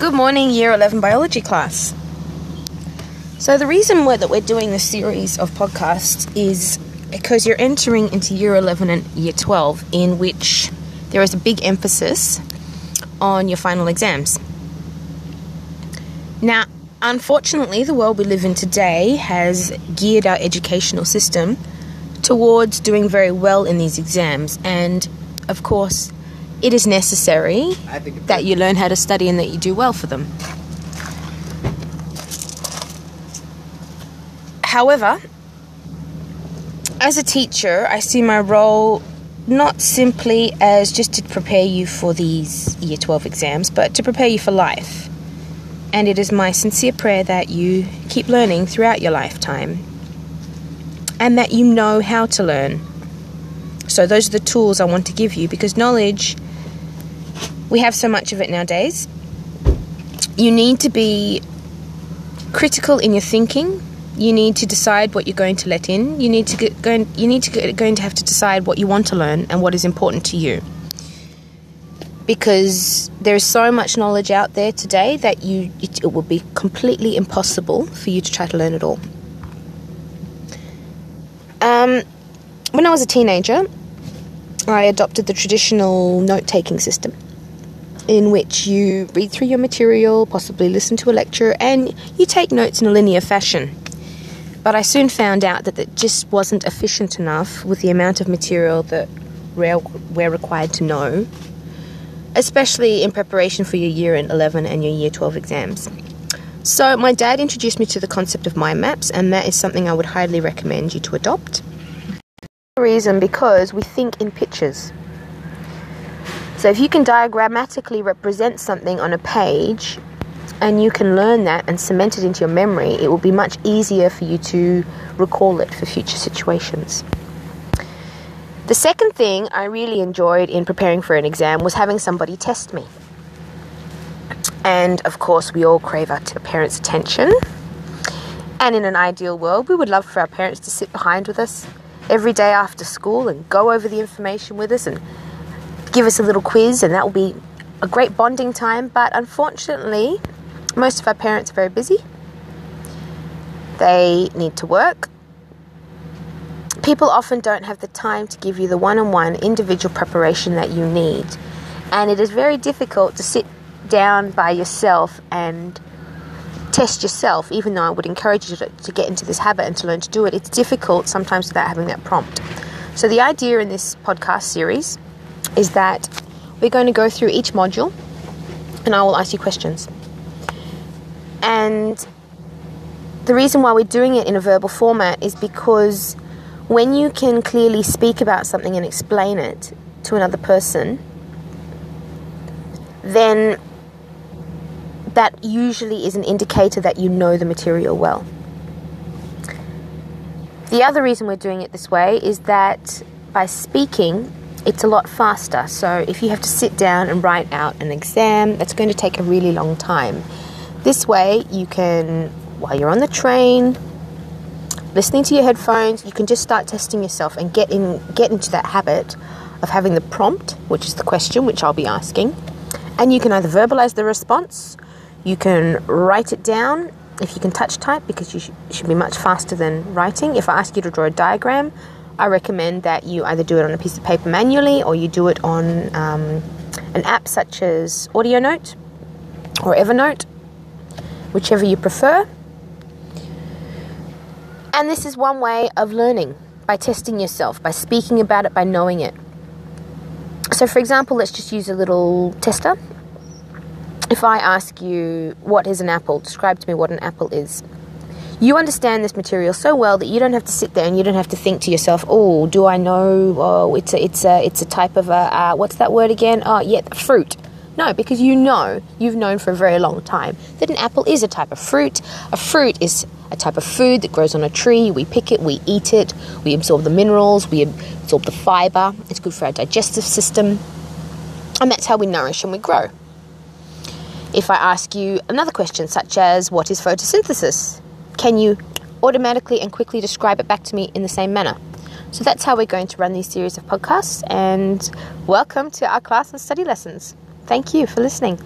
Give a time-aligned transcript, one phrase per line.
[0.00, 1.94] Good morning, Year 11 biology class.
[3.38, 6.78] So, the reason that we're doing this series of podcasts is
[7.10, 10.70] because you're entering into Year 11 and Year 12, in which
[11.10, 12.40] there is a big emphasis
[13.20, 14.40] on your final exams.
[16.40, 16.64] Now,
[17.02, 21.58] unfortunately, the world we live in today has geared our educational system
[22.22, 25.06] towards doing very well in these exams, and
[25.46, 26.10] of course,
[26.62, 27.74] it is necessary
[28.26, 30.26] that you learn how to study and that you do well for them.
[34.64, 35.20] However,
[37.00, 39.02] as a teacher, I see my role
[39.46, 44.28] not simply as just to prepare you for these year 12 exams, but to prepare
[44.28, 45.08] you for life.
[45.92, 49.78] And it is my sincere prayer that you keep learning throughout your lifetime
[51.18, 52.80] and that you know how to learn.
[53.88, 56.36] So, those are the tools I want to give you because knowledge
[57.70, 59.06] we have so much of it nowadays.
[60.36, 61.40] You need to be
[62.52, 63.80] critical in your thinking.
[64.16, 66.20] You need to decide what you're going to let in.
[66.20, 67.08] You need to get going.
[67.16, 69.62] You need to get, going to have to decide what you want to learn and
[69.62, 70.62] what is important to you.
[72.26, 77.16] Because there is so much knowledge out there today that you it, it be completely
[77.16, 78.98] impossible for you to try to learn it all.
[81.60, 82.02] Um,
[82.72, 83.64] when I was a teenager,
[84.66, 87.12] I adopted the traditional note taking system
[88.10, 92.50] in which you read through your material, possibly listen to a lecture, and you take
[92.50, 93.72] notes in a linear fashion.
[94.64, 98.26] But I soon found out that it just wasn't efficient enough with the amount of
[98.26, 99.08] material that
[99.54, 101.24] we're required to know,
[102.34, 105.88] especially in preparation for your year 11 and your year 12 exams.
[106.64, 109.88] So, my dad introduced me to the concept of mind maps, and that is something
[109.88, 111.62] I would highly recommend you to adopt.
[112.74, 114.92] The reason because we think in pictures.
[116.60, 119.96] So if you can diagrammatically represent something on a page
[120.60, 123.56] and you can learn that and cement it into your memory, it will be much
[123.64, 124.84] easier for you to
[125.16, 127.02] recall it for future situations.
[128.66, 132.74] The second thing I really enjoyed in preparing for an exam was having somebody test
[132.74, 132.84] me.
[134.62, 137.32] And of course, we all crave our parents' attention.
[138.60, 141.38] And in an ideal world, we would love for our parents to sit behind with
[141.38, 141.66] us
[142.10, 145.00] every day after school and go over the information with us and
[145.92, 147.34] give us a little quiz, and that will be
[147.82, 148.88] a great bonding time.
[148.88, 150.18] But unfortunately,
[150.76, 151.98] most of our parents are very busy.
[153.78, 155.08] They need to work.
[156.82, 160.54] People often don't have the time to give you the one on one individual preparation
[160.54, 161.26] that you need.
[161.92, 163.46] And it is very difficult to sit
[163.88, 165.78] down by yourself and
[166.72, 169.76] test yourself, even though I would encourage you to, to, get into this habit and
[169.78, 170.34] to learn to do it.
[170.34, 172.40] It's difficult sometimes without having that prompt.
[172.94, 174.98] So, the idea in this podcast series
[175.56, 176.08] is that
[176.60, 177.92] we're going to go through each module
[178.84, 179.88] and I will ask you questions.
[181.42, 182.06] And
[183.24, 186.14] the reason why we're doing it in a verbal format is because
[186.68, 189.72] when you can clearly speak about something and explain it
[190.04, 190.98] to another person,
[193.02, 193.60] then
[195.14, 198.24] that usually is an indicator that you know the material well.
[200.70, 204.32] The other reason we're doing it this way is that by speaking,
[204.66, 205.66] it's a lot faster.
[205.66, 208.94] So if you have to sit down and write out an exam, that's going to
[208.94, 210.22] take a really long time.
[210.82, 212.28] This way, you can,
[212.58, 213.76] while you're on the train,
[214.94, 218.50] listening to your headphones, you can just start testing yourself and get in get into
[218.50, 219.16] that habit
[219.62, 222.34] of having the prompt, which is the question which I'll be asking,
[222.98, 224.76] and you can either verbalize the response,
[225.24, 229.16] you can write it down if you can touch type because you should be much
[229.16, 230.36] faster than writing.
[230.36, 231.72] If I ask you to draw a diagram,
[232.20, 235.08] I recommend that you either do it on a piece of paper manually or you
[235.08, 236.42] do it on um,
[236.94, 238.76] an app such as AudioNote
[239.64, 240.24] or Evernote,
[241.32, 242.28] whichever you prefer.
[244.74, 246.36] And this is one way of learning
[246.66, 249.14] by testing yourself, by speaking about it, by knowing it.
[250.52, 252.76] So, for example, let's just use a little tester.
[254.10, 256.20] If I ask you, what is an apple?
[256.20, 257.62] Describe to me what an apple is
[258.40, 261.04] you understand this material so well that you don't have to sit there and you
[261.04, 263.36] don't have to think to yourself, oh, do I know?
[263.38, 266.42] Oh, it's a, it's a, it's a type of a, uh, what's that word again?
[266.46, 267.36] Oh, yeah, fruit.
[267.76, 271.22] No, because you know, you've known for a very long time that an apple is
[271.22, 272.00] a type of fruit.
[272.32, 274.90] A fruit is a type of food that grows on a tree.
[274.90, 276.12] We pick it, we eat it,
[276.44, 278.94] we absorb the minerals, we absorb the fiber.
[279.08, 280.58] It's good for our digestive system.
[281.60, 282.88] And that's how we nourish and we grow.
[284.34, 287.79] If I ask you another question, such as what is photosynthesis?
[288.16, 288.58] Can you
[289.02, 291.56] automatically and quickly describe it back to me in the same manner?
[292.12, 294.22] So that's how we're going to run these series of podcasts.
[294.28, 294.90] And
[295.26, 297.14] welcome to our class and study lessons.
[297.46, 298.38] Thank you for listening.